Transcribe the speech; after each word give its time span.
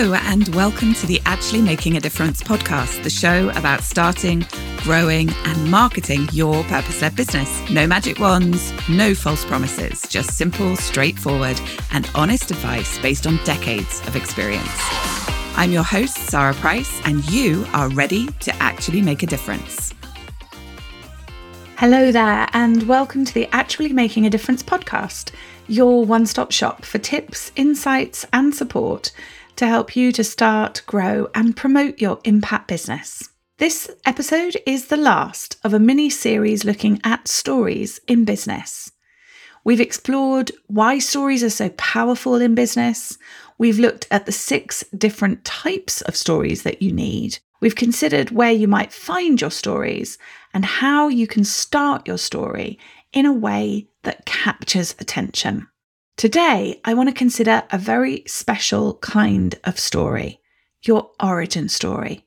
Hello, 0.00 0.14
and 0.14 0.46
welcome 0.54 0.94
to 0.94 1.08
the 1.08 1.20
Actually 1.26 1.60
Making 1.60 1.96
a 1.96 2.00
Difference 2.00 2.40
podcast, 2.40 3.02
the 3.02 3.10
show 3.10 3.48
about 3.56 3.82
starting, 3.82 4.46
growing, 4.76 5.28
and 5.44 5.68
marketing 5.68 6.28
your 6.32 6.62
purpose 6.66 7.02
led 7.02 7.16
business. 7.16 7.68
No 7.68 7.84
magic 7.84 8.20
wands, 8.20 8.72
no 8.88 9.12
false 9.12 9.44
promises, 9.44 10.02
just 10.02 10.36
simple, 10.36 10.76
straightforward, 10.76 11.60
and 11.90 12.08
honest 12.14 12.52
advice 12.52 12.96
based 13.00 13.26
on 13.26 13.40
decades 13.42 14.00
of 14.06 14.14
experience. 14.14 14.70
I'm 15.56 15.72
your 15.72 15.82
host, 15.82 16.14
Sara 16.14 16.54
Price, 16.54 17.00
and 17.04 17.28
you 17.28 17.66
are 17.72 17.88
ready 17.88 18.28
to 18.28 18.54
actually 18.62 19.02
make 19.02 19.24
a 19.24 19.26
difference. 19.26 19.92
Hello 21.76 22.12
there, 22.12 22.46
and 22.52 22.84
welcome 22.84 23.24
to 23.24 23.34
the 23.34 23.48
Actually 23.50 23.92
Making 23.92 24.26
a 24.26 24.30
Difference 24.30 24.62
podcast, 24.62 25.32
your 25.66 26.04
one 26.04 26.24
stop 26.24 26.52
shop 26.52 26.84
for 26.84 26.98
tips, 26.98 27.50
insights, 27.56 28.24
and 28.32 28.54
support 28.54 29.10
to 29.58 29.66
help 29.66 29.96
you 29.96 30.12
to 30.12 30.22
start, 30.22 30.82
grow, 30.86 31.28
and 31.34 31.56
promote 31.56 32.00
your 32.00 32.20
impact 32.24 32.68
business. 32.68 33.28
This 33.58 33.90
episode 34.04 34.56
is 34.66 34.86
the 34.86 34.96
last 34.96 35.56
of 35.64 35.74
a 35.74 35.80
mini 35.80 36.10
series 36.10 36.64
looking 36.64 37.00
at 37.02 37.26
stories 37.26 38.00
in 38.06 38.24
business. 38.24 38.92
We've 39.64 39.80
explored 39.80 40.52
why 40.68 41.00
stories 41.00 41.42
are 41.42 41.50
so 41.50 41.70
powerful 41.70 42.36
in 42.36 42.54
business. 42.54 43.18
We've 43.58 43.80
looked 43.80 44.06
at 44.12 44.26
the 44.26 44.32
six 44.32 44.84
different 44.96 45.44
types 45.44 46.02
of 46.02 46.14
stories 46.14 46.62
that 46.62 46.80
you 46.80 46.92
need. 46.92 47.40
We've 47.60 47.74
considered 47.74 48.30
where 48.30 48.52
you 48.52 48.68
might 48.68 48.92
find 48.92 49.40
your 49.40 49.50
stories 49.50 50.18
and 50.54 50.64
how 50.64 51.08
you 51.08 51.26
can 51.26 51.42
start 51.42 52.06
your 52.06 52.18
story 52.18 52.78
in 53.12 53.26
a 53.26 53.32
way 53.32 53.88
that 54.04 54.24
captures 54.24 54.94
attention. 55.00 55.66
Today, 56.18 56.80
I 56.84 56.94
want 56.94 57.08
to 57.08 57.14
consider 57.14 57.62
a 57.70 57.78
very 57.78 58.24
special 58.26 58.94
kind 58.94 59.54
of 59.62 59.78
story 59.78 60.40
your 60.82 61.12
origin 61.22 61.68
story. 61.68 62.26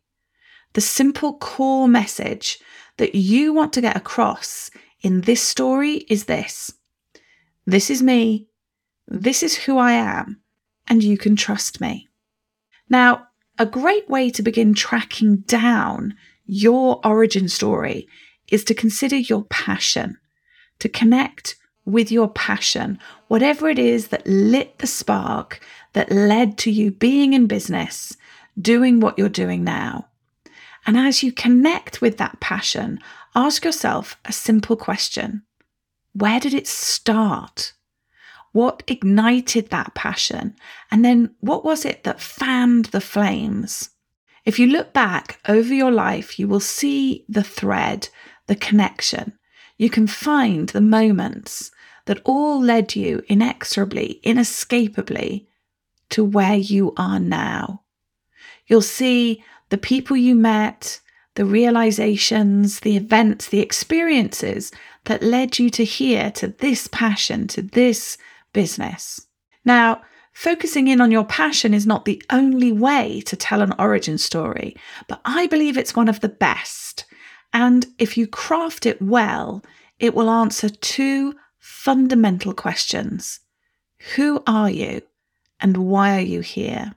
The 0.71 0.79
simple 0.79 1.37
core 1.39 1.89
message 1.89 2.59
that 2.95 3.15
you 3.15 3.51
want 3.51 3.73
to 3.73 3.81
get 3.81 3.97
across 3.97 4.71
in 5.01 5.21
this 5.21 5.41
story 5.41 6.05
is 6.07 6.23
this 6.23 6.71
This 7.65 7.89
is 7.89 8.01
me, 8.01 8.47
this 9.09 9.43
is 9.43 9.57
who 9.57 9.77
I 9.77 9.91
am, 9.91 10.39
and 10.87 11.03
you 11.03 11.17
can 11.17 11.35
trust 11.35 11.81
me. 11.81 12.07
Now, 12.89 13.27
a 13.59 13.65
great 13.65 14.09
way 14.09 14.29
to 14.29 14.41
begin 14.41 14.73
tracking 14.73 15.41
down 15.47 16.15
your 16.45 17.05
origin 17.05 17.49
story 17.49 18.07
is 18.49 18.63
to 18.63 18.73
consider 18.73 19.17
your 19.17 19.43
passion, 19.43 20.15
to 20.79 20.87
connect 20.87 21.57
with 21.91 22.11
your 22.11 22.29
passion, 22.29 22.99
whatever 23.27 23.69
it 23.69 23.79
is 23.79 24.07
that 24.07 24.25
lit 24.25 24.79
the 24.79 24.87
spark 24.87 25.59
that 25.93 26.11
led 26.11 26.57
to 26.57 26.71
you 26.71 26.91
being 26.91 27.33
in 27.33 27.47
business, 27.47 28.15
doing 28.59 28.99
what 28.99 29.17
you're 29.17 29.29
doing 29.29 29.63
now. 29.63 30.07
And 30.85 30.97
as 30.97 31.21
you 31.21 31.31
connect 31.31 32.01
with 32.01 32.17
that 32.17 32.39
passion, 32.39 32.99
ask 33.35 33.63
yourself 33.63 34.17
a 34.25 34.31
simple 34.31 34.75
question 34.75 35.43
Where 36.13 36.39
did 36.39 36.53
it 36.53 36.67
start? 36.67 37.73
What 38.53 38.83
ignited 38.87 39.69
that 39.69 39.93
passion? 39.93 40.55
And 40.89 41.05
then 41.05 41.35
what 41.39 41.63
was 41.63 41.85
it 41.85 42.03
that 42.03 42.19
fanned 42.19 42.85
the 42.85 42.99
flames? 42.99 43.91
If 44.43 44.59
you 44.59 44.67
look 44.67 44.91
back 44.91 45.39
over 45.47 45.73
your 45.73 45.91
life, 45.91 46.37
you 46.39 46.47
will 46.47 46.59
see 46.59 47.25
the 47.29 47.43
thread, 47.43 48.09
the 48.47 48.55
connection 48.55 49.37
you 49.81 49.89
can 49.89 50.05
find 50.05 50.69
the 50.69 50.79
moments 50.79 51.71
that 52.05 52.21
all 52.25 52.61
led 52.61 52.95
you 52.95 53.23
inexorably, 53.27 54.19
inescapably 54.23 55.47
to 56.09 56.23
where 56.23 56.55
you 56.55 56.93
are 56.97 57.19
now. 57.19 57.83
You'll 58.67 58.81
see 58.81 59.43
the 59.69 59.77
people 59.77 60.17
you 60.17 60.35
met, 60.35 60.99
the 61.35 61.45
realizations, 61.45 62.81
the 62.81 62.97
events, 62.97 63.47
the 63.47 63.59
experiences 63.59 64.71
that 65.05 65.23
led 65.23 65.59
you 65.59 65.69
to 65.71 65.85
here, 65.85 66.31
to 66.31 66.49
this 66.49 66.87
passion, 66.87 67.47
to 67.47 67.61
this 67.61 68.17
business. 68.53 69.27
Now, 69.63 70.01
focusing 70.33 70.87
in 70.87 71.01
on 71.01 71.11
your 71.11 71.25
passion 71.25 71.73
is 71.73 71.87
not 71.87 72.05
the 72.05 72.21
only 72.29 72.71
way 72.71 73.21
to 73.25 73.35
tell 73.35 73.61
an 73.61 73.73
origin 73.79 74.17
story, 74.17 74.75
but 75.07 75.21
I 75.23 75.47
believe 75.47 75.77
it's 75.77 75.95
one 75.95 76.09
of 76.09 76.19
the 76.19 76.29
best. 76.29 77.05
And 77.53 77.85
if 77.97 78.17
you 78.17 78.27
craft 78.27 78.85
it 78.85 79.01
well, 79.01 79.63
it 79.99 80.13
will 80.13 80.29
answer 80.29 80.69
two 80.69 81.35
fundamental 81.61 82.53
questions 82.53 83.39
Who 84.15 84.43
are 84.45 84.69
you 84.69 85.03
and 85.61 85.77
why 85.77 86.17
are 86.17 86.27
you 86.33 86.41
here? 86.41 86.95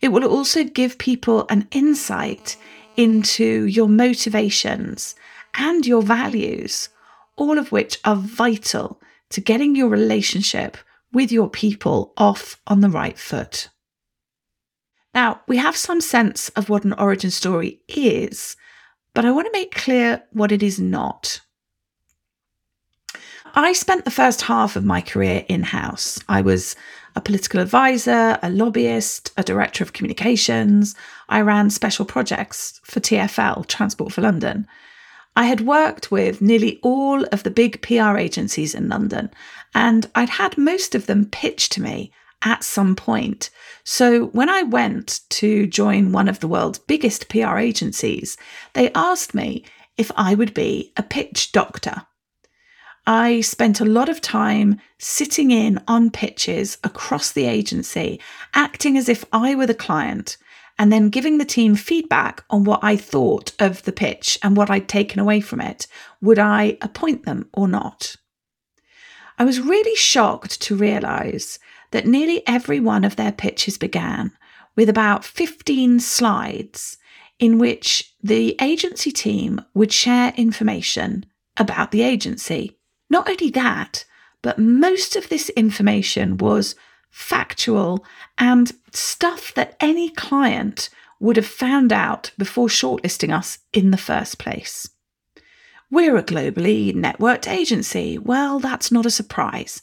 It 0.00 0.08
will 0.08 0.24
also 0.24 0.64
give 0.64 0.96
people 0.96 1.46
an 1.50 1.68
insight 1.72 2.56
into 2.96 3.66
your 3.66 3.88
motivations 3.88 5.14
and 5.54 5.84
your 5.86 6.02
values, 6.02 6.88
all 7.36 7.58
of 7.58 7.72
which 7.72 7.98
are 8.04 8.16
vital 8.16 9.00
to 9.30 9.40
getting 9.40 9.74
your 9.74 9.88
relationship 9.88 10.76
with 11.12 11.32
your 11.32 11.50
people 11.50 12.12
off 12.16 12.60
on 12.66 12.80
the 12.80 12.90
right 12.90 13.18
foot. 13.18 13.68
Now, 15.14 15.42
we 15.46 15.58
have 15.58 15.76
some 15.76 16.00
sense 16.00 16.48
of 16.50 16.68
what 16.68 16.84
an 16.84 16.94
origin 16.94 17.30
story 17.30 17.80
is, 17.88 18.56
but 19.14 19.24
I 19.24 19.30
want 19.30 19.46
to 19.46 19.52
make 19.52 19.74
clear 19.74 20.22
what 20.32 20.52
it 20.52 20.62
is 20.62 20.80
not. 20.80 21.40
I 23.54 23.74
spent 23.74 24.04
the 24.04 24.10
first 24.10 24.42
half 24.42 24.76
of 24.76 24.84
my 24.84 25.00
career 25.02 25.44
in 25.48 25.62
house. 25.62 26.18
I 26.28 26.40
was 26.40 26.74
a 27.14 27.20
political 27.20 27.60
advisor, 27.60 28.38
a 28.42 28.48
lobbyist, 28.48 29.32
a 29.36 29.42
director 29.42 29.84
of 29.84 29.92
communications. 29.92 30.94
I 31.28 31.42
ran 31.42 31.68
special 31.68 32.06
projects 32.06 32.80
for 32.82 33.00
TFL, 33.00 33.66
Transport 33.66 34.12
for 34.12 34.22
London. 34.22 34.66
I 35.36 35.44
had 35.44 35.62
worked 35.62 36.10
with 36.10 36.40
nearly 36.40 36.78
all 36.82 37.24
of 37.26 37.42
the 37.42 37.50
big 37.50 37.82
PR 37.82 38.16
agencies 38.16 38.74
in 38.74 38.88
London, 38.88 39.30
and 39.74 40.10
I'd 40.14 40.30
had 40.30 40.56
most 40.56 40.94
of 40.94 41.06
them 41.06 41.26
pitch 41.26 41.68
to 41.70 41.82
me 41.82 42.10
at 42.42 42.64
some 42.64 42.96
point. 42.96 43.50
So 43.84 44.26
when 44.26 44.48
I 44.48 44.62
went 44.62 45.20
to 45.30 45.66
join 45.66 46.12
one 46.12 46.28
of 46.28 46.40
the 46.40 46.48
world's 46.48 46.78
biggest 46.78 47.28
PR 47.28 47.58
agencies, 47.58 48.36
they 48.72 48.90
asked 48.92 49.34
me 49.34 49.64
if 49.96 50.10
I 50.16 50.34
would 50.34 50.54
be 50.54 50.92
a 50.96 51.02
pitch 51.02 51.52
doctor. 51.52 52.06
I 53.06 53.40
spent 53.40 53.80
a 53.80 53.84
lot 53.84 54.08
of 54.08 54.20
time 54.20 54.80
sitting 54.98 55.50
in 55.50 55.82
on 55.88 56.10
pitches 56.10 56.78
across 56.84 57.32
the 57.32 57.46
agency, 57.46 58.20
acting 58.54 58.96
as 58.96 59.08
if 59.08 59.24
I 59.32 59.56
were 59.56 59.66
the 59.66 59.74
client, 59.74 60.36
and 60.78 60.92
then 60.92 61.10
giving 61.10 61.38
the 61.38 61.44
team 61.44 61.74
feedback 61.74 62.44
on 62.48 62.64
what 62.64 62.80
I 62.82 62.96
thought 62.96 63.52
of 63.58 63.82
the 63.82 63.92
pitch 63.92 64.38
and 64.42 64.56
what 64.56 64.70
I'd 64.70 64.88
taken 64.88 65.18
away 65.18 65.40
from 65.40 65.60
it. 65.60 65.86
Would 66.20 66.38
I 66.38 66.78
appoint 66.80 67.24
them 67.24 67.48
or 67.52 67.66
not? 67.66 68.16
I 69.38 69.44
was 69.44 69.60
really 69.60 69.96
shocked 69.96 70.60
to 70.62 70.76
realise 70.76 71.58
that 71.90 72.06
nearly 72.06 72.46
every 72.46 72.78
one 72.78 73.04
of 73.04 73.16
their 73.16 73.32
pitches 73.32 73.78
began 73.78 74.30
with 74.76 74.88
about 74.88 75.24
15 75.24 75.98
slides 76.00 76.98
in 77.38 77.58
which 77.58 78.14
the 78.22 78.56
agency 78.60 79.10
team 79.10 79.60
would 79.74 79.92
share 79.92 80.32
information 80.36 81.26
about 81.56 81.90
the 81.90 82.02
agency. 82.02 82.78
Not 83.12 83.28
only 83.28 83.50
that, 83.50 84.06
but 84.40 84.58
most 84.58 85.16
of 85.16 85.28
this 85.28 85.50
information 85.50 86.38
was 86.38 86.74
factual 87.10 88.06
and 88.38 88.72
stuff 88.90 89.52
that 89.52 89.76
any 89.80 90.08
client 90.08 90.88
would 91.20 91.36
have 91.36 91.46
found 91.46 91.92
out 91.92 92.32
before 92.38 92.68
shortlisting 92.68 93.30
us 93.30 93.58
in 93.74 93.90
the 93.90 93.98
first 93.98 94.38
place. 94.38 94.88
We're 95.90 96.16
a 96.16 96.22
globally 96.22 96.94
networked 96.94 97.46
agency. 97.46 98.16
Well, 98.16 98.58
that's 98.58 98.90
not 98.90 99.04
a 99.04 99.10
surprise. 99.10 99.82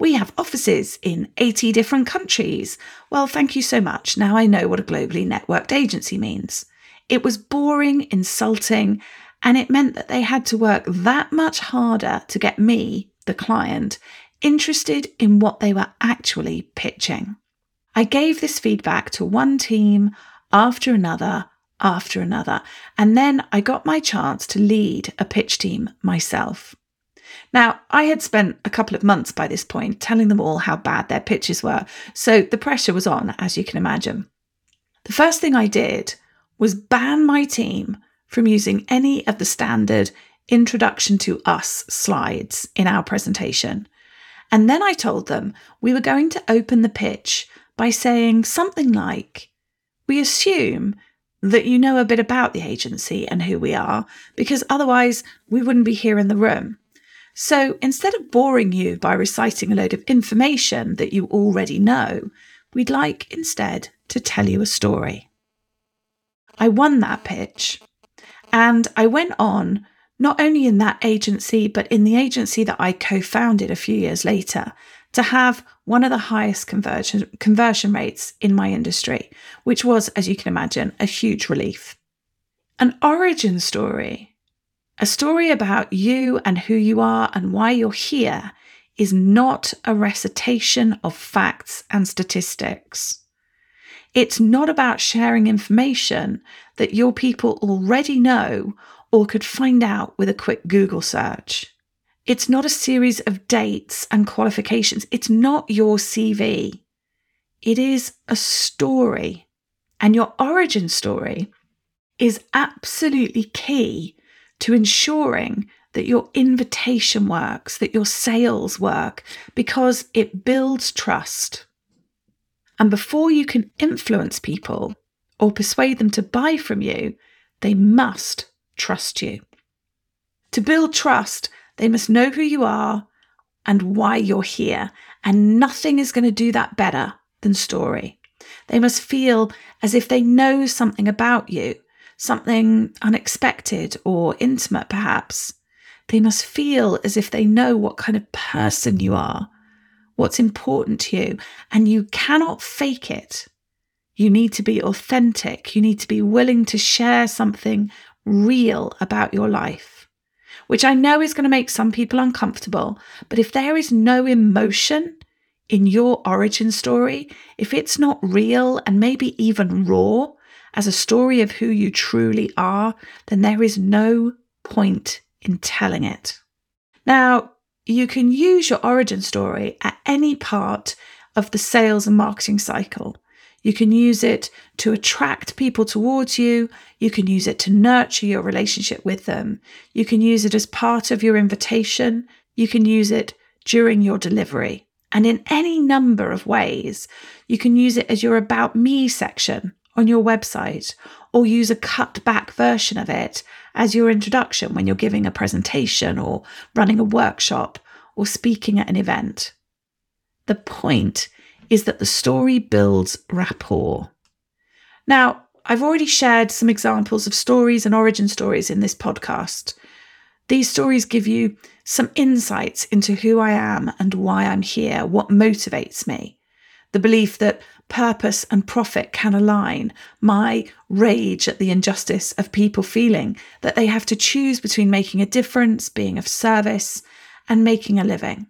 We 0.00 0.14
have 0.14 0.32
offices 0.38 0.98
in 1.02 1.28
80 1.36 1.72
different 1.72 2.06
countries. 2.06 2.78
Well, 3.10 3.26
thank 3.26 3.54
you 3.54 3.60
so 3.60 3.82
much. 3.82 4.16
Now 4.16 4.34
I 4.34 4.46
know 4.46 4.66
what 4.66 4.80
a 4.80 4.82
globally 4.82 5.28
networked 5.28 5.72
agency 5.72 6.16
means. 6.16 6.64
It 7.10 7.22
was 7.22 7.36
boring, 7.36 8.08
insulting, 8.10 9.02
and 9.42 9.56
it 9.56 9.70
meant 9.70 9.94
that 9.94 10.08
they 10.08 10.22
had 10.22 10.46
to 10.46 10.58
work 10.58 10.84
that 10.86 11.32
much 11.32 11.60
harder 11.60 12.22
to 12.28 12.38
get 12.38 12.58
me, 12.58 13.10
the 13.26 13.34
client, 13.34 13.98
interested 14.40 15.08
in 15.18 15.38
what 15.38 15.60
they 15.60 15.72
were 15.72 15.92
actually 16.00 16.62
pitching. 16.74 17.36
I 17.94 18.04
gave 18.04 18.40
this 18.40 18.58
feedback 18.58 19.10
to 19.10 19.24
one 19.24 19.58
team 19.58 20.14
after 20.52 20.94
another 20.94 21.46
after 21.82 22.20
another, 22.20 22.62
and 22.96 23.16
then 23.16 23.44
I 23.52 23.60
got 23.60 23.84
my 23.84 23.98
chance 23.98 24.46
to 24.48 24.60
lead 24.60 25.12
a 25.18 25.24
pitch 25.24 25.58
team 25.58 25.90
myself. 26.00 26.76
Now, 27.52 27.80
I 27.90 28.04
had 28.04 28.22
spent 28.22 28.56
a 28.64 28.70
couple 28.70 28.96
of 28.96 29.02
months 29.02 29.32
by 29.32 29.48
this 29.48 29.64
point 29.64 30.00
telling 30.00 30.28
them 30.28 30.40
all 30.40 30.58
how 30.58 30.76
bad 30.76 31.08
their 31.08 31.20
pitches 31.20 31.62
were, 31.62 31.84
so 32.14 32.42
the 32.42 32.58
pressure 32.58 32.94
was 32.94 33.06
on, 33.06 33.34
as 33.38 33.56
you 33.56 33.64
can 33.64 33.78
imagine. 33.78 34.28
The 35.04 35.12
first 35.12 35.40
thing 35.40 35.54
I 35.54 35.66
did 35.66 36.14
was 36.58 36.74
ban 36.74 37.26
my 37.26 37.44
team 37.44 37.96
from 38.32 38.46
using 38.46 38.86
any 38.88 39.24
of 39.26 39.36
the 39.36 39.44
standard 39.44 40.10
introduction 40.48 41.18
to 41.18 41.40
us 41.44 41.84
slides 41.88 42.66
in 42.74 42.86
our 42.86 43.02
presentation. 43.02 43.86
And 44.50 44.68
then 44.68 44.82
I 44.82 44.94
told 44.94 45.28
them 45.28 45.52
we 45.82 45.92
were 45.92 46.00
going 46.00 46.30
to 46.30 46.42
open 46.48 46.80
the 46.80 46.88
pitch 46.88 47.46
by 47.76 47.90
saying 47.90 48.44
something 48.44 48.90
like, 48.90 49.50
We 50.08 50.18
assume 50.18 50.96
that 51.42 51.66
you 51.66 51.78
know 51.78 51.98
a 51.98 52.06
bit 52.06 52.18
about 52.18 52.54
the 52.54 52.62
agency 52.62 53.28
and 53.28 53.42
who 53.42 53.58
we 53.58 53.74
are, 53.74 54.06
because 54.34 54.64
otherwise 54.70 55.22
we 55.50 55.60
wouldn't 55.60 55.84
be 55.84 55.94
here 55.94 56.18
in 56.18 56.28
the 56.28 56.36
room. 56.36 56.78
So 57.34 57.76
instead 57.82 58.14
of 58.14 58.30
boring 58.30 58.72
you 58.72 58.96
by 58.96 59.12
reciting 59.12 59.72
a 59.72 59.74
load 59.74 59.92
of 59.92 60.02
information 60.04 60.96
that 60.96 61.12
you 61.12 61.26
already 61.26 61.78
know, 61.78 62.30
we'd 62.72 62.90
like 62.90 63.30
instead 63.30 63.90
to 64.08 64.20
tell 64.20 64.48
you 64.48 64.62
a 64.62 64.66
story. 64.66 65.30
I 66.58 66.68
won 66.68 67.00
that 67.00 67.24
pitch 67.24 67.80
and 68.52 68.86
I 68.96 69.06
went 69.06 69.34
on 69.38 69.86
not 70.18 70.40
only 70.40 70.66
in 70.66 70.78
that 70.78 70.98
agency, 71.02 71.66
but 71.66 71.88
in 71.88 72.04
the 72.04 72.16
agency 72.16 72.62
that 72.64 72.76
I 72.78 72.92
co 72.92 73.20
founded 73.20 73.70
a 73.70 73.76
few 73.76 73.96
years 73.96 74.24
later 74.24 74.72
to 75.12 75.22
have 75.22 75.64
one 75.84 76.04
of 76.04 76.10
the 76.10 76.18
highest 76.18 76.66
conversion, 76.66 77.28
conversion 77.40 77.92
rates 77.92 78.34
in 78.40 78.54
my 78.54 78.70
industry, 78.70 79.30
which 79.64 79.84
was, 79.84 80.08
as 80.10 80.28
you 80.28 80.36
can 80.36 80.48
imagine, 80.48 80.92
a 81.00 81.06
huge 81.06 81.48
relief. 81.48 81.98
An 82.78 82.96
origin 83.02 83.60
story, 83.60 84.36
a 84.98 85.06
story 85.06 85.50
about 85.50 85.92
you 85.92 86.40
and 86.44 86.58
who 86.58 86.74
you 86.74 87.00
are 87.00 87.30
and 87.34 87.52
why 87.52 87.72
you're 87.72 87.90
here, 87.90 88.52
is 88.96 89.12
not 89.12 89.74
a 89.84 89.94
recitation 89.94 90.98
of 91.02 91.16
facts 91.16 91.84
and 91.90 92.06
statistics. 92.06 93.21
It's 94.14 94.38
not 94.38 94.68
about 94.68 95.00
sharing 95.00 95.46
information 95.46 96.42
that 96.76 96.94
your 96.94 97.12
people 97.12 97.58
already 97.62 98.20
know 98.20 98.74
or 99.10 99.26
could 99.26 99.44
find 99.44 99.82
out 99.82 100.16
with 100.18 100.28
a 100.28 100.34
quick 100.34 100.66
Google 100.66 101.00
search. 101.00 101.74
It's 102.26 102.48
not 102.48 102.64
a 102.64 102.70
series 102.70 103.20
of 103.20 103.48
dates 103.48 104.06
and 104.10 104.26
qualifications. 104.26 105.06
It's 105.10 105.30
not 105.30 105.68
your 105.68 105.96
CV. 105.96 106.82
It 107.60 107.78
is 107.78 108.14
a 108.28 108.36
story. 108.36 109.48
And 110.00 110.14
your 110.14 110.34
origin 110.38 110.88
story 110.88 111.50
is 112.18 112.42
absolutely 112.54 113.44
key 113.44 114.16
to 114.60 114.74
ensuring 114.74 115.68
that 115.92 116.06
your 116.06 116.30
invitation 116.34 117.26
works, 117.26 117.78
that 117.78 117.94
your 117.94 118.06
sales 118.06 118.78
work, 118.78 119.22
because 119.54 120.06
it 120.14 120.44
builds 120.44 120.92
trust. 120.92 121.66
And 122.78 122.90
before 122.90 123.30
you 123.30 123.46
can 123.46 123.70
influence 123.78 124.38
people 124.38 124.94
or 125.38 125.52
persuade 125.52 125.98
them 125.98 126.10
to 126.10 126.22
buy 126.22 126.56
from 126.56 126.82
you, 126.82 127.14
they 127.60 127.74
must 127.74 128.50
trust 128.76 129.22
you. 129.22 129.40
To 130.52 130.60
build 130.60 130.92
trust, 130.92 131.48
they 131.76 131.88
must 131.88 132.10
know 132.10 132.30
who 132.30 132.42
you 132.42 132.64
are 132.64 133.06
and 133.64 133.96
why 133.96 134.16
you're 134.16 134.42
here. 134.42 134.90
And 135.24 135.58
nothing 135.58 135.98
is 135.98 136.12
going 136.12 136.24
to 136.24 136.30
do 136.30 136.52
that 136.52 136.76
better 136.76 137.14
than 137.42 137.54
story. 137.54 138.18
They 138.68 138.78
must 138.78 139.00
feel 139.00 139.52
as 139.82 139.94
if 139.94 140.08
they 140.08 140.20
know 140.20 140.66
something 140.66 141.08
about 141.08 141.50
you, 141.50 141.76
something 142.16 142.92
unexpected 143.02 143.96
or 144.04 144.36
intimate, 144.40 144.88
perhaps. 144.88 145.54
They 146.08 146.20
must 146.20 146.44
feel 146.44 146.98
as 147.04 147.16
if 147.16 147.30
they 147.30 147.44
know 147.44 147.76
what 147.76 147.96
kind 147.96 148.16
of 148.16 148.30
person 148.32 149.00
you 149.00 149.14
are, 149.14 149.48
what's 150.16 150.38
important 150.38 151.00
to 151.00 151.16
you, 151.16 151.38
and 151.70 151.88
you 151.88 152.04
cannot 152.04 152.62
fake 152.62 153.10
it. 153.10 153.48
You 154.16 154.30
need 154.30 154.52
to 154.54 154.62
be 154.62 154.82
authentic. 154.82 155.74
You 155.74 155.82
need 155.82 156.00
to 156.00 156.08
be 156.08 156.22
willing 156.22 156.64
to 156.66 156.78
share 156.78 157.26
something 157.26 157.90
real 158.24 158.92
about 159.00 159.34
your 159.34 159.48
life 159.48 160.02
which 160.66 160.84
I 160.84 160.94
know 160.94 161.20
is 161.20 161.34
going 161.34 161.44
to 161.44 161.50
make 161.50 161.68
some 161.68 161.92
people 161.92 162.18
uncomfortable. 162.18 162.98
But 163.28 163.38
if 163.38 163.52
there 163.52 163.76
is 163.76 163.92
no 163.92 164.26
emotion 164.26 165.16
in 165.68 165.86
your 165.86 166.22
origin 166.26 166.72
story, 166.72 167.28
if 167.58 167.74
it's 167.74 167.98
not 167.98 168.18
real 168.22 168.80
and 168.86 169.00
maybe 169.00 169.42
even 169.42 169.84
raw 169.84 170.28
as 170.74 170.86
a 170.86 170.92
story 170.92 171.40
of 171.40 171.52
who 171.52 171.66
you 171.66 171.90
truly 171.90 172.50
are, 172.56 172.94
then 173.26 173.42
there 173.42 173.62
is 173.62 173.76
no 173.78 174.32
point 174.64 175.20
in 175.42 175.58
telling 175.58 176.04
it. 176.04 176.40
Now, 177.04 177.52
you 177.86 178.06
can 178.06 178.30
use 178.30 178.70
your 178.70 178.84
origin 178.84 179.20
story 179.20 179.76
at 179.82 179.98
any 180.06 180.34
part 180.34 180.94
of 181.34 181.50
the 181.50 181.58
sales 181.58 182.06
and 182.06 182.16
marketing 182.16 182.58
cycle. 182.58 183.16
You 183.62 183.72
can 183.72 183.92
use 183.92 184.24
it 184.24 184.50
to 184.78 184.92
attract 184.92 185.56
people 185.56 185.84
towards 185.84 186.38
you. 186.38 186.68
You 186.98 187.10
can 187.10 187.26
use 187.26 187.46
it 187.46 187.58
to 187.60 187.72
nurture 187.72 188.26
your 188.26 188.42
relationship 188.42 189.04
with 189.04 189.24
them. 189.26 189.60
You 189.92 190.04
can 190.04 190.20
use 190.20 190.44
it 190.44 190.54
as 190.54 190.66
part 190.66 191.10
of 191.10 191.22
your 191.22 191.36
invitation. 191.36 192.26
You 192.56 192.66
can 192.66 192.84
use 192.84 193.10
it 193.10 193.34
during 193.64 194.02
your 194.02 194.18
delivery. 194.18 194.86
And 195.12 195.26
in 195.26 195.42
any 195.48 195.78
number 195.78 196.32
of 196.32 196.46
ways, 196.46 197.06
you 197.46 197.58
can 197.58 197.76
use 197.76 197.96
it 197.96 198.10
as 198.10 198.22
your 198.22 198.36
About 198.36 198.74
Me 198.74 199.08
section 199.08 199.74
on 199.96 200.06
your 200.06 200.22
website, 200.22 200.94
or 201.32 201.46
use 201.46 201.70
a 201.70 201.76
cut 201.76 202.22
back 202.24 202.52
version 202.52 202.98
of 202.98 203.08
it 203.08 203.42
as 203.74 203.94
your 203.94 204.10
introduction 204.10 204.74
when 204.74 204.86
you're 204.86 204.96
giving 204.96 205.26
a 205.26 205.30
presentation 205.30 206.18
or 206.18 206.42
running 206.74 206.98
a 206.98 207.04
workshop 207.04 207.78
or 208.16 208.26
speaking 208.26 208.78
at 208.78 208.88
an 208.88 208.96
event. 208.96 209.54
The 210.46 210.54
point 210.54 211.28
is 211.70 211.84
that 211.84 211.98
the 211.98 212.06
story 212.06 212.58
builds 212.58 213.18
rapport. 213.30 214.10
Now, 215.06 215.44
I've 215.64 215.82
already 215.82 216.06
shared 216.06 216.50
some 216.50 216.68
examples 216.68 217.26
of 217.26 217.34
stories 217.34 217.86
and 217.86 217.94
origin 217.94 218.28
stories 218.28 218.68
in 218.68 218.80
this 218.80 218.94
podcast. 218.94 219.74
These 220.48 220.68
stories 220.68 221.04
give 221.04 221.26
you 221.26 221.56
some 221.84 222.10
insights 222.14 222.84
into 222.86 223.14
who 223.14 223.38
I 223.38 223.52
am 223.52 223.92
and 223.98 224.14
why 224.14 224.44
I'm 224.44 224.62
here, 224.62 225.06
what 225.06 225.28
motivates 225.28 226.06
me. 226.06 226.38
The 226.92 226.98
belief 226.98 227.38
that 227.38 227.62
purpose 227.92 228.44
and 228.50 228.66
profit 228.66 229.12
can 229.12 229.34
align, 229.34 229.92
my 230.22 230.66
rage 230.88 231.46
at 231.46 231.58
the 231.58 231.70
injustice 231.70 232.32
of 232.32 232.50
people 232.50 232.82
feeling 232.82 233.36
that 233.60 233.74
they 233.74 233.84
have 233.84 234.06
to 234.06 234.16
choose 234.16 234.60
between 234.60 234.88
making 234.88 235.20
a 235.20 235.26
difference, 235.26 235.90
being 235.90 236.16
of 236.16 236.26
service, 236.26 237.02
and 237.50 237.62
making 237.62 238.00
a 238.00 238.04
living. 238.04 238.46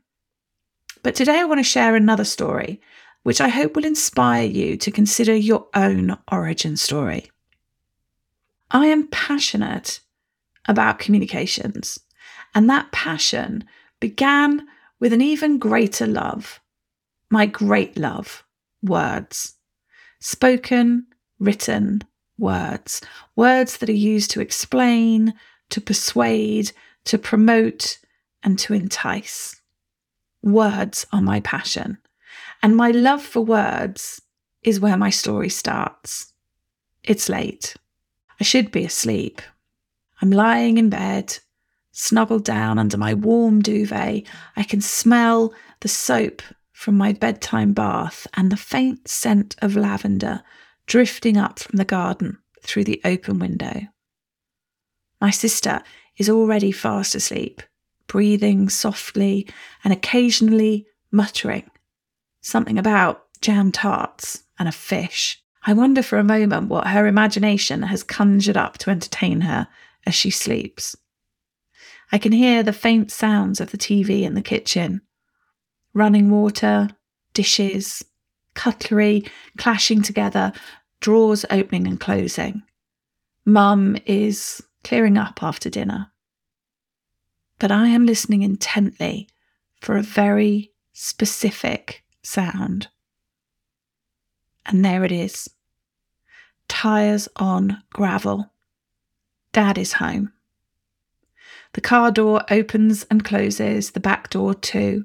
But 1.03 1.17
today 1.17 1.41
I 1.41 1.45
want 1.45 1.59
to 1.59 1.65
share 1.65 1.97
another 1.97 2.25
story 2.25 2.81
which 3.25 3.41
I 3.41 3.49
hope 3.49 3.75
will 3.75 3.85
inspire 3.85 4.47
you 4.47 4.77
to 4.77 4.91
consider 4.91 5.35
your 5.35 5.67
own 5.75 6.17
origin 6.31 6.77
story. 6.77 7.31
I 8.71 8.87
am 8.87 9.09
passionate 9.09 10.01
about 10.67 10.99
communications, 10.99 11.99
and 12.55 12.71
that 12.71 12.93
passion 12.93 13.65
began 13.99 14.67
with 15.01 15.13
an 15.13 15.21
even 15.21 15.59
greater 15.59 16.07
love 16.07 16.61
my 17.29 17.47
great 17.47 17.97
love 17.97 18.45
words. 18.83 19.55
Spoken, 20.21 21.07
written 21.39 22.03
words. 22.39 23.01
Words 23.37 23.79
that 23.79 23.89
are 23.89 23.93
used 23.93 24.31
to 24.33 24.41
explain, 24.41 25.35
to 25.71 25.81
persuade, 25.81 26.73
to 27.05 27.19
promote, 27.19 27.99
and 28.43 28.59
to 28.59 28.75
entice. 28.75 29.61
Words 30.43 31.07
are 31.13 31.23
my 31.23 31.41
passion. 31.41 31.99
And 32.63 32.77
my 32.77 32.91
love 32.91 33.23
for 33.23 33.41
words 33.41 34.21
is 34.63 34.81
where 34.81 34.97
my 34.97 35.11
story 35.11 35.49
starts. 35.49 36.33
It's 37.03 37.29
late. 37.29 37.75
I 38.41 38.45
should 38.45 38.71
be 38.71 38.85
asleep. 38.85 39.43
I'm 40.21 40.31
lying 40.31 40.79
in 40.79 40.89
bed, 40.89 41.39
snuggled 41.93 42.45
down 42.45 42.79
under 42.79 42.97
my 42.97 43.15
warm 43.15 43.61
duvet. 43.61 44.25
I 44.57 44.63
can 44.63 44.81
smell 44.81 45.53
the 45.81 45.89
soap 45.89 46.43
from 46.83 46.97
my 46.97 47.13
bedtime 47.13 47.73
bath 47.73 48.27
and 48.35 48.51
the 48.51 48.57
faint 48.57 49.07
scent 49.07 49.55
of 49.63 49.77
lavender 49.77 50.43
drifting 50.89 51.37
up 51.37 51.61
from 51.61 51.77
the 51.77 51.85
garden 51.85 52.37
through 52.61 52.83
the 52.83 53.01
open 53.05 53.39
window. 53.39 53.83
My 55.21 55.31
sister 55.31 55.85
is 56.17 56.29
already 56.29 56.73
fast 56.73 57.15
asleep, 57.15 57.63
breathing 58.09 58.69
softly 58.69 59.49
and 59.85 59.93
occasionally 59.93 60.85
muttering 61.13 61.71
something 62.41 62.81
about 62.81 63.27
jam 63.41 63.71
tarts 63.71 64.43
and 64.59 64.69
a 64.69 64.73
fish. 64.73 65.41
I 65.65 65.75
wonder 65.75 66.03
for 66.03 66.19
a 66.19 66.25
moment 66.25 66.69
what 66.69 66.89
her 66.89 67.07
imagination 67.07 67.83
has 67.83 68.03
conjured 68.03 68.57
up 68.57 68.77
to 68.79 68.91
entertain 68.91 69.43
her 69.43 69.69
as 70.05 70.17
she 70.17 70.31
sleeps. 70.31 70.97
I 72.11 72.19
can 72.19 72.33
hear 72.33 72.65
the 72.65 72.73
faint 72.73 73.13
sounds 73.13 73.61
of 73.61 73.71
the 73.71 73.79
TV 73.79 74.23
in 74.23 74.35
the 74.35 74.43
kitchen 74.43 75.03
running 75.95 76.31
water, 76.31 76.89
dishes, 77.35 78.05
cutlery 78.55 79.25
clashing 79.57 80.03
together, 80.03 80.53
drawers 81.01 81.45
opening 81.51 81.87
and 81.87 82.01
closing. 82.01 82.63
Mum 83.45 83.97
is 84.07 84.63
clearing 84.85 85.17
up 85.17 85.43
after 85.43 85.69
dinner. 85.69 86.13
But 87.59 87.71
I 87.71 87.89
am 87.89 88.07
listening 88.07 88.43
intently 88.43 89.29
for 89.81 89.97
a 89.97 90.03
very 90.03 90.73
specific 90.93 92.03
sound. 92.23 92.89
And 94.67 94.85
there 94.85 95.05
it 95.05 95.13
is 95.13 95.49
tyres 96.73 97.29
on 97.37 97.83
gravel. 97.93 98.51
Dad 99.53 99.77
is 99.77 99.95
home. 99.95 100.33
The 101.75 101.83
car 101.83 102.11
door 102.11 102.45
opens 102.51 103.05
and 103.05 103.23
closes, 103.23 103.91
the 103.91 104.01
back 104.01 104.31
door 104.31 104.55
too. 104.55 105.05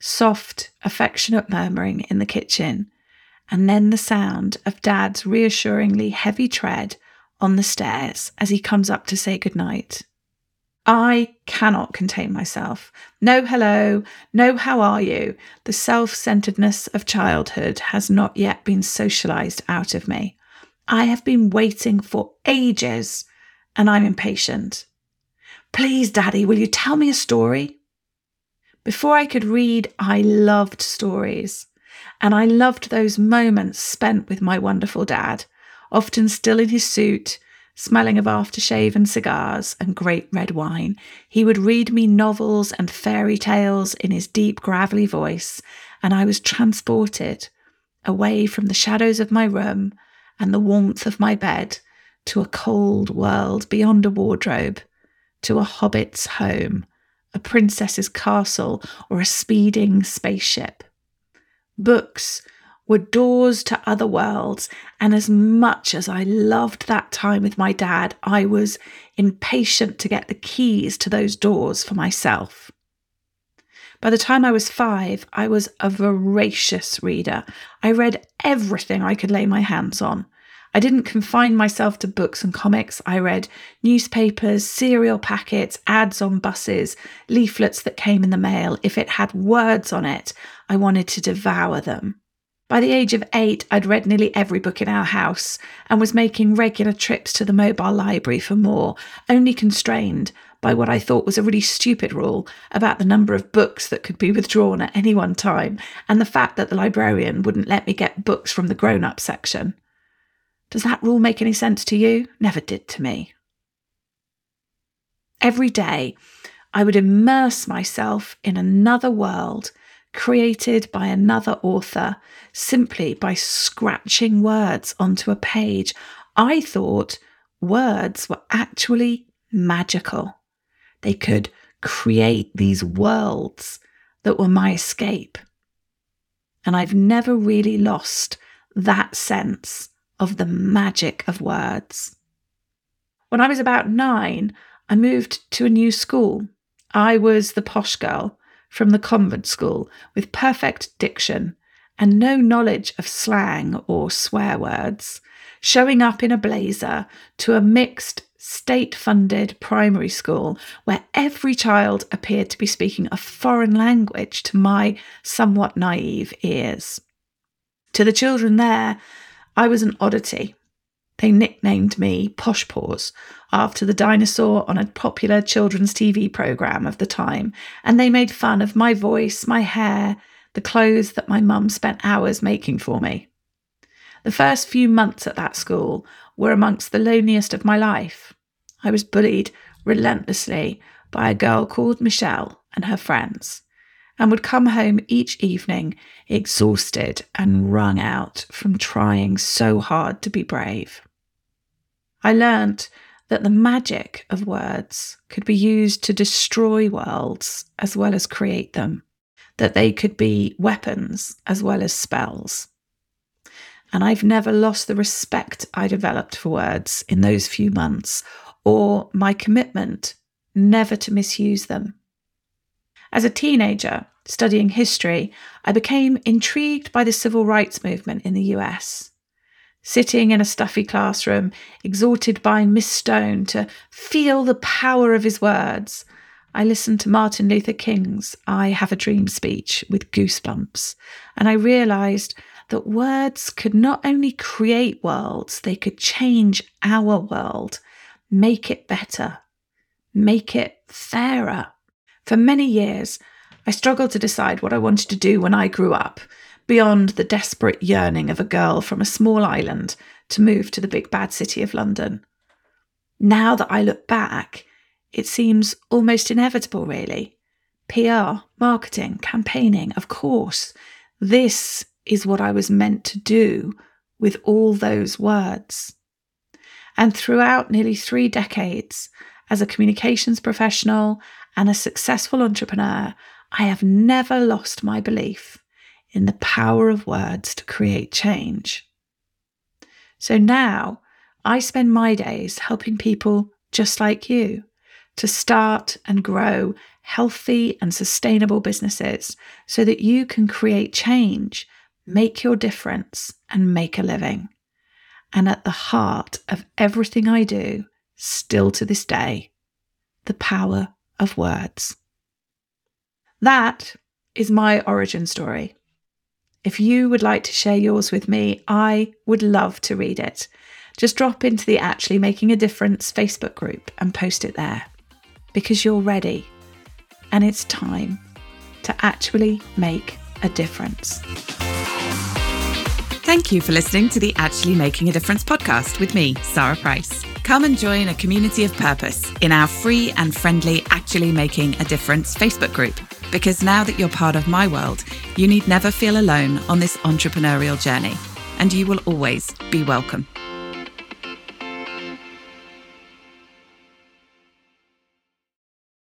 Soft, 0.00 0.70
affectionate 0.82 1.50
murmuring 1.50 2.00
in 2.08 2.18
the 2.18 2.26
kitchen, 2.26 2.90
and 3.50 3.68
then 3.68 3.90
the 3.90 3.98
sound 3.98 4.56
of 4.64 4.80
Dad's 4.80 5.26
reassuringly 5.26 6.10
heavy 6.10 6.48
tread 6.48 6.96
on 7.40 7.56
the 7.56 7.62
stairs 7.62 8.32
as 8.38 8.48
he 8.48 8.58
comes 8.58 8.88
up 8.88 9.06
to 9.06 9.16
say 9.16 9.38
goodnight. 9.38 10.02
I 10.86 11.34
cannot 11.46 11.92
contain 11.92 12.32
myself. 12.32 12.90
No 13.20 13.44
hello, 13.44 14.02
no 14.32 14.56
how 14.56 14.80
are 14.80 15.02
you. 15.02 15.36
The 15.64 15.72
self 15.72 16.14
centeredness 16.14 16.86
of 16.88 17.04
childhood 17.04 17.78
has 17.78 18.08
not 18.08 18.36
yet 18.36 18.64
been 18.64 18.82
socialized 18.82 19.62
out 19.68 19.94
of 19.94 20.08
me. 20.08 20.38
I 20.88 21.04
have 21.04 21.24
been 21.24 21.50
waiting 21.50 22.00
for 22.00 22.32
ages 22.46 23.24
and 23.76 23.90
I'm 23.90 24.04
impatient. 24.04 24.86
Please, 25.72 26.10
Daddy, 26.10 26.44
will 26.44 26.58
you 26.58 26.66
tell 26.66 26.96
me 26.96 27.10
a 27.10 27.14
story? 27.14 27.79
Before 28.84 29.16
I 29.16 29.26
could 29.26 29.44
read, 29.44 29.92
I 29.98 30.22
loved 30.22 30.80
stories. 30.80 31.66
And 32.20 32.34
I 32.34 32.44
loved 32.44 32.90
those 32.90 33.18
moments 33.18 33.78
spent 33.78 34.28
with 34.28 34.40
my 34.40 34.58
wonderful 34.58 35.04
dad, 35.04 35.44
often 35.92 36.28
still 36.28 36.58
in 36.58 36.70
his 36.70 36.88
suit, 36.88 37.38
smelling 37.74 38.18
of 38.18 38.26
aftershave 38.26 38.94
and 38.94 39.08
cigars 39.08 39.76
and 39.80 39.96
great 39.96 40.28
red 40.32 40.50
wine. 40.50 40.96
He 41.28 41.44
would 41.44 41.58
read 41.58 41.92
me 41.92 42.06
novels 42.06 42.72
and 42.72 42.90
fairy 42.90 43.38
tales 43.38 43.94
in 43.94 44.10
his 44.10 44.26
deep, 44.26 44.60
gravelly 44.60 45.06
voice, 45.06 45.62
and 46.02 46.12
I 46.12 46.24
was 46.24 46.40
transported 46.40 47.48
away 48.04 48.46
from 48.46 48.66
the 48.66 48.74
shadows 48.74 49.20
of 49.20 49.30
my 49.30 49.44
room 49.44 49.92
and 50.38 50.52
the 50.52 50.58
warmth 50.60 51.06
of 51.06 51.20
my 51.20 51.34
bed 51.34 51.78
to 52.26 52.40
a 52.40 52.46
cold 52.46 53.10
world 53.10 53.68
beyond 53.68 54.06
a 54.06 54.10
wardrobe, 54.10 54.80
to 55.42 55.58
a 55.58 55.64
hobbit's 55.64 56.26
home, 56.26 56.84
a 57.34 57.38
princess's 57.38 58.08
castle, 58.08 58.82
or 59.08 59.20
a 59.20 59.24
speeding 59.24 60.02
spaceship. 60.02 60.84
Books 61.78 62.42
were 62.86 62.98
doors 62.98 63.62
to 63.62 63.80
other 63.86 64.06
worlds, 64.06 64.68
and 65.00 65.14
as 65.14 65.30
much 65.30 65.94
as 65.94 66.08
I 66.08 66.24
loved 66.24 66.88
that 66.88 67.12
time 67.12 67.42
with 67.42 67.56
my 67.56 67.72
dad, 67.72 68.16
I 68.24 68.44
was 68.46 68.78
impatient 69.16 69.98
to 70.00 70.08
get 70.08 70.26
the 70.26 70.34
keys 70.34 70.98
to 70.98 71.08
those 71.08 71.36
doors 71.36 71.84
for 71.84 71.94
myself. 71.94 72.72
By 74.00 74.10
the 74.10 74.18
time 74.18 74.44
I 74.44 74.50
was 74.50 74.68
five, 74.68 75.26
I 75.32 75.46
was 75.46 75.68
a 75.78 75.88
voracious 75.88 77.02
reader. 77.02 77.44
I 77.82 77.92
read 77.92 78.26
everything 78.42 79.02
I 79.02 79.14
could 79.14 79.30
lay 79.30 79.46
my 79.46 79.60
hands 79.60 80.02
on. 80.02 80.26
I 80.72 80.78
didn't 80.80 81.02
confine 81.02 81.56
myself 81.56 81.98
to 81.98 82.08
books 82.08 82.44
and 82.44 82.54
comics. 82.54 83.02
I 83.04 83.18
read 83.18 83.48
newspapers, 83.82 84.64
cereal 84.64 85.18
packets, 85.18 85.78
ads 85.86 86.22
on 86.22 86.38
buses, 86.38 86.96
leaflets 87.28 87.82
that 87.82 87.96
came 87.96 88.22
in 88.22 88.30
the 88.30 88.36
mail. 88.36 88.78
If 88.82 88.96
it 88.96 89.10
had 89.10 89.32
words 89.32 89.92
on 89.92 90.04
it, 90.04 90.32
I 90.68 90.76
wanted 90.76 91.08
to 91.08 91.20
devour 91.20 91.80
them. 91.80 92.20
By 92.68 92.78
the 92.78 92.92
age 92.92 93.14
of 93.14 93.24
eight, 93.34 93.64
I'd 93.72 93.84
read 93.84 94.06
nearly 94.06 94.34
every 94.36 94.60
book 94.60 94.80
in 94.80 94.88
our 94.88 95.02
house 95.04 95.58
and 95.88 95.98
was 95.98 96.14
making 96.14 96.54
regular 96.54 96.92
trips 96.92 97.32
to 97.32 97.44
the 97.44 97.52
mobile 97.52 97.92
library 97.92 98.38
for 98.38 98.54
more, 98.54 98.94
only 99.28 99.52
constrained 99.52 100.30
by 100.60 100.74
what 100.74 100.88
I 100.88 101.00
thought 101.00 101.26
was 101.26 101.36
a 101.36 101.42
really 101.42 101.60
stupid 101.60 102.12
rule 102.12 102.46
about 102.70 103.00
the 103.00 103.04
number 103.04 103.34
of 103.34 103.50
books 103.50 103.88
that 103.88 104.04
could 104.04 104.18
be 104.18 104.30
withdrawn 104.30 104.82
at 104.82 104.94
any 104.96 105.16
one 105.16 105.34
time 105.34 105.80
and 106.08 106.20
the 106.20 106.24
fact 106.24 106.56
that 106.56 106.68
the 106.68 106.76
librarian 106.76 107.42
wouldn't 107.42 107.66
let 107.66 107.88
me 107.88 107.92
get 107.92 108.24
books 108.24 108.52
from 108.52 108.68
the 108.68 108.74
grown 108.76 109.02
up 109.02 109.18
section. 109.18 109.74
Does 110.70 110.84
that 110.84 111.02
rule 111.02 111.18
make 111.18 111.42
any 111.42 111.52
sense 111.52 111.84
to 111.86 111.96
you? 111.96 112.28
Never 112.38 112.60
did 112.60 112.86
to 112.88 113.02
me. 113.02 113.34
Every 115.40 115.70
day, 115.70 116.16
I 116.72 116.84
would 116.84 116.96
immerse 116.96 117.66
myself 117.66 118.36
in 118.44 118.56
another 118.56 119.10
world 119.10 119.72
created 120.12 120.90
by 120.92 121.06
another 121.06 121.58
author 121.62 122.16
simply 122.52 123.14
by 123.14 123.34
scratching 123.34 124.42
words 124.42 124.94
onto 124.98 125.30
a 125.30 125.36
page. 125.36 125.94
I 126.36 126.60
thought 126.60 127.18
words 127.60 128.28
were 128.28 128.42
actually 128.50 129.26
magical. 129.52 130.34
They 131.02 131.14
could 131.14 131.48
create 131.80 132.50
these 132.54 132.84
worlds 132.84 133.78
that 134.24 134.38
were 134.38 134.48
my 134.48 134.72
escape. 134.72 135.38
And 136.64 136.76
I've 136.76 136.94
never 136.94 137.34
really 137.34 137.78
lost 137.78 138.36
that 138.74 139.14
sense 139.14 139.89
of 140.20 140.36
the 140.36 140.46
magic 140.46 141.26
of 141.26 141.40
words. 141.40 142.14
When 143.30 143.40
I 143.40 143.48
was 143.48 143.58
about 143.58 143.88
nine, 143.88 144.54
I 144.88 144.94
moved 144.94 145.50
to 145.52 145.66
a 145.66 145.70
new 145.70 145.90
school. 145.90 146.46
I 146.92 147.16
was 147.16 147.52
the 147.52 147.62
posh 147.62 147.96
girl 147.96 148.38
from 148.68 148.90
the 148.90 148.98
convent 148.98 149.46
school 149.46 149.90
with 150.14 150.30
perfect 150.30 150.96
diction 150.98 151.56
and 151.98 152.18
no 152.18 152.36
knowledge 152.36 152.94
of 152.98 153.08
slang 153.08 153.76
or 153.86 154.10
swear 154.10 154.58
words, 154.58 155.20
showing 155.60 156.02
up 156.02 156.22
in 156.22 156.30
a 156.30 156.38
blazer 156.38 157.06
to 157.38 157.54
a 157.54 157.60
mixed 157.60 158.22
state 158.36 158.94
funded 158.94 159.54
primary 159.60 160.08
school 160.08 160.58
where 160.84 161.04
every 161.14 161.54
child 161.54 162.04
appeared 162.10 162.48
to 162.50 162.58
be 162.58 162.66
speaking 162.66 163.06
a 163.12 163.16
foreign 163.16 163.74
language 163.74 164.42
to 164.42 164.56
my 164.56 164.98
somewhat 165.22 165.76
naive 165.76 166.32
ears. 166.42 167.00
To 167.92 168.04
the 168.04 168.12
children 168.12 168.56
there, 168.56 169.00
I 169.56 169.68
was 169.68 169.82
an 169.82 169.96
oddity. 170.00 170.54
They 171.18 171.32
nicknamed 171.32 171.98
me 171.98 172.30
Posh 172.30 172.66
Paws 172.66 173.12
after 173.52 173.84
the 173.84 173.92
dinosaur 173.92 174.68
on 174.68 174.78
a 174.78 174.86
popular 174.86 175.42
children's 175.42 175.92
TV 175.92 176.32
programme 176.32 176.86
of 176.86 176.98
the 176.98 177.06
time, 177.06 177.52
and 177.84 178.00
they 178.00 178.08
made 178.08 178.30
fun 178.30 178.62
of 178.62 178.74
my 178.74 178.94
voice, 178.94 179.46
my 179.46 179.60
hair, 179.60 180.16
the 180.54 180.60
clothes 180.60 181.12
that 181.12 181.28
my 181.28 181.40
mum 181.40 181.68
spent 181.68 182.00
hours 182.04 182.42
making 182.42 182.78
for 182.78 183.00
me. 183.00 183.28
The 184.24 184.32
first 184.32 184.68
few 184.68 184.88
months 184.88 185.26
at 185.26 185.36
that 185.36 185.56
school 185.56 186.06
were 186.36 186.52
amongst 186.52 186.90
the 186.90 186.98
loneliest 186.98 187.52
of 187.52 187.64
my 187.64 187.76
life. 187.76 188.32
I 188.82 188.90
was 188.90 189.04
bullied 189.04 189.50
relentlessly 189.84 190.80
by 191.10 191.30
a 191.30 191.34
girl 191.34 191.66
called 191.66 192.00
Michelle 192.00 192.62
and 192.74 192.86
her 192.86 192.96
friends 192.96 193.62
and 194.20 194.30
would 194.30 194.42
come 194.42 194.66
home 194.66 195.00
each 195.08 195.36
evening 195.40 195.96
exhausted 196.28 197.24
and 197.36 197.72
wrung 197.72 197.98
out 197.98 198.44
from 198.52 198.76
trying 198.76 199.38
so 199.38 199.80
hard 199.80 200.20
to 200.20 200.28
be 200.28 200.42
brave. 200.42 201.00
I 202.22 202.34
learnt 202.34 202.90
that 203.28 203.42
the 203.42 203.50
magic 203.50 204.26
of 204.28 204.46
words 204.46 205.16
could 205.30 205.46
be 205.46 205.54
used 205.54 206.04
to 206.04 206.12
destroy 206.12 206.90
worlds 206.90 207.64
as 207.78 207.96
well 207.96 208.14
as 208.14 208.26
create 208.26 208.74
them, 208.74 209.02
that 209.56 209.72
they 209.72 209.90
could 209.90 210.18
be 210.18 210.54
weapons 210.58 211.36
as 211.46 211.62
well 211.62 211.82
as 211.82 211.94
spells. 211.94 212.68
And 213.90 214.04
I've 214.04 214.22
never 214.22 214.52
lost 214.52 214.86
the 214.86 214.94
respect 214.94 215.64
I 215.72 215.88
developed 215.88 216.36
for 216.36 216.50
words 216.50 217.04
in 217.08 217.22
those 217.22 217.48
few 217.48 217.70
months 217.70 218.22
or 218.64 219.08
my 219.14 219.32
commitment 219.32 220.14
never 220.54 220.94
to 220.96 221.14
misuse 221.14 221.66
them. 221.66 221.94
As 223.12 223.24
a 223.24 223.30
teenager, 223.30 224.06
studying 224.24 224.70
history, 224.70 225.32
I 225.64 225.72
became 225.72 226.18
intrigued 226.24 226.92
by 226.92 227.04
the 227.04 227.12
civil 227.12 227.44
rights 227.44 227.82
movement 227.82 228.24
in 228.24 228.34
the 228.34 228.54
US. 228.56 229.10
Sitting 229.82 230.30
in 230.30 230.40
a 230.40 230.44
stuffy 230.44 230.84
classroom, 230.84 231.52
exhorted 231.82 232.42
by 232.42 232.64
Miss 232.66 232.86
Stone 232.86 233.46
to 233.46 233.66
feel 233.90 234.44
the 234.44 234.54
power 234.54 235.14
of 235.14 235.24
his 235.24 235.40
words, 235.40 236.04
I 236.54 236.64
listened 236.64 237.00
to 237.00 237.08
Martin 237.08 237.48
Luther 237.48 237.72
King's 237.72 238.36
I 238.46 238.68
Have 238.70 238.92
a 238.92 238.96
Dream 238.96 239.26
speech 239.26 239.84
with 239.88 240.10
goosebumps, 240.10 240.96
and 241.36 241.48
I 241.48 241.52
realised 241.52 242.34
that 242.68 242.86
words 242.86 243.50
could 243.50 243.74
not 243.74 244.04
only 244.04 244.32
create 244.32 245.02
worlds, 245.02 245.60
they 245.60 245.76
could 245.76 245.98
change 245.98 246.62
our 246.82 247.20
world, 247.20 247.80
make 248.30 248.70
it 248.70 248.86
better, 248.86 249.38
make 250.12 250.54
it 250.54 250.78
fairer. 250.88 251.68
For 252.26 252.36
many 252.36 252.66
years, 252.66 253.18
I 253.66 253.70
struggled 253.70 254.10
to 254.12 254.18
decide 254.18 254.62
what 254.62 254.72
I 254.72 254.78
wanted 254.78 255.08
to 255.10 255.16
do 255.16 255.40
when 255.40 255.54
I 255.54 255.68
grew 255.68 255.94
up, 255.94 256.20
beyond 256.66 257.10
the 257.10 257.24
desperate 257.24 257.82
yearning 257.82 258.30
of 258.30 258.40
a 258.40 258.44
girl 258.44 258.80
from 258.80 259.00
a 259.00 259.04
small 259.04 259.44
island 259.44 259.96
to 260.30 260.42
move 260.42 260.70
to 260.70 260.80
the 260.80 260.88
big 260.88 261.10
bad 261.10 261.32
city 261.32 261.62
of 261.62 261.74
London. 261.74 262.24
Now 263.18 263.56
that 263.56 263.70
I 263.70 263.82
look 263.82 264.06
back, 264.06 264.64
it 265.12 265.26
seems 265.26 265.74
almost 265.90 266.30
inevitable, 266.30 266.86
really. 266.86 267.36
PR, 267.88 268.44
marketing, 268.58 269.18
campaigning, 269.18 269.92
of 269.92 270.08
course. 270.08 270.72
This 271.18 271.84
is 272.06 272.24
what 272.24 272.40
I 272.40 272.52
was 272.52 272.70
meant 272.70 273.04
to 273.04 273.18
do 273.18 273.72
with 274.18 274.36
all 274.44 274.74
those 274.74 275.18
words. 275.18 275.94
And 276.96 277.16
throughout 277.16 277.70
nearly 277.70 277.94
three 277.94 278.28
decades, 278.28 279.08
as 279.50 279.60
a 279.60 279.66
communications 279.66 280.38
professional 280.38 281.20
and 281.56 281.68
a 281.68 281.74
successful 281.74 282.42
entrepreneur, 282.42 283.14
I 283.52 283.64
have 283.64 283.82
never 283.82 284.40
lost 284.40 284.82
my 284.82 285.00
belief 285.00 285.58
in 286.12 286.26
the 286.26 286.34
power 286.34 286.88
of 286.88 287.06
words 287.06 287.54
to 287.56 287.64
create 287.64 288.12
change. 288.12 288.88
So 290.18 290.38
now 290.38 291.00
I 291.44 291.58
spend 291.58 291.92
my 291.92 292.14
days 292.14 292.58
helping 292.58 292.98
people 292.98 293.50
just 293.72 294.00
like 294.00 294.28
you 294.28 294.64
to 295.16 295.26
start 295.26 295.96
and 296.06 296.22
grow 296.22 296.74
healthy 297.02 297.78
and 297.80 297.92
sustainable 297.92 298.60
businesses 298.60 299.36
so 299.66 299.84
that 299.84 300.00
you 300.00 300.26
can 300.26 300.46
create 300.46 300.92
change, 300.92 301.66
make 302.06 302.44
your 302.44 302.56
difference, 302.56 303.32
and 303.48 303.74
make 303.74 303.98
a 303.98 304.02
living. 304.02 304.48
And 305.32 305.48
at 305.48 305.64
the 305.64 305.70
heart 305.70 306.38
of 306.48 306.64
everything 306.76 307.28
I 307.28 307.44
do, 307.44 307.84
still 308.16 308.70
to 308.72 308.84
this 308.84 309.04
day, 309.04 309.50
the 310.26 310.34
power 310.34 310.94
of 311.20 311.36
words. 311.36 311.96
That 313.40 313.94
is 314.34 314.50
my 314.50 314.80
origin 314.80 315.26
story. 315.26 315.76
If 316.64 316.78
you 316.78 317.08
would 317.08 317.22
like 317.22 317.44
to 317.44 317.52
share 317.52 317.76
yours 317.76 318.12
with 318.12 318.28
me, 318.28 318.62
I 318.68 319.14
would 319.26 319.42
love 319.42 319.80
to 319.82 319.96
read 319.96 320.18
it. 320.18 320.48
Just 320.96 321.16
drop 321.16 321.44
into 321.44 321.64
the 321.64 321.78
Actually 321.78 322.18
Making 322.18 322.52
a 322.52 322.56
Difference 322.56 323.10
Facebook 323.12 323.54
group 323.54 323.90
and 323.98 324.12
post 324.12 324.44
it 324.44 324.56
there 324.56 324.84
because 325.52 325.84
you're 325.84 326.00
ready 326.00 326.46
and 327.32 327.44
it's 327.44 327.64
time 327.64 328.18
to 328.82 328.94
actually 329.04 329.60
make 329.76 330.18
a 330.42 330.48
difference. 330.50 331.22
Thank 333.30 333.52
you 333.52 333.60
for 333.60 333.70
listening 333.70 334.08
to 334.08 334.18
the 334.18 334.34
Actually 334.38 334.74
Making 334.74 335.08
a 335.08 335.12
Difference 335.12 335.44
podcast 335.44 336.00
with 336.00 336.16
me, 336.16 336.34
Sara 336.42 336.74
Price. 336.74 337.22
Come 337.44 337.62
and 337.62 337.78
join 337.78 338.08
a 338.08 338.14
community 338.14 338.64
of 338.64 338.72
purpose 338.72 339.32
in 339.40 339.52
our 339.52 339.68
free 339.68 340.12
and 340.16 340.34
friendly 340.34 340.82
Actually 340.90 341.30
Making 341.30 341.80
a 341.80 341.84
Difference 341.84 342.34
Facebook 342.34 342.74
group. 342.74 342.98
Because 343.30 343.62
now 343.62 343.84
that 343.84 344.00
you're 344.00 344.08
part 344.08 344.34
of 344.34 344.48
my 344.48 344.66
world, 344.66 345.04
you 345.36 345.46
need 345.46 345.68
never 345.68 345.92
feel 345.92 346.18
alone 346.18 346.58
on 346.68 346.80
this 346.80 346.96
entrepreneurial 347.04 347.80
journey, 347.80 348.14
and 348.58 348.72
you 348.72 348.84
will 348.84 348.98
always 349.06 349.54
be 349.70 349.84
welcome. 349.84 350.26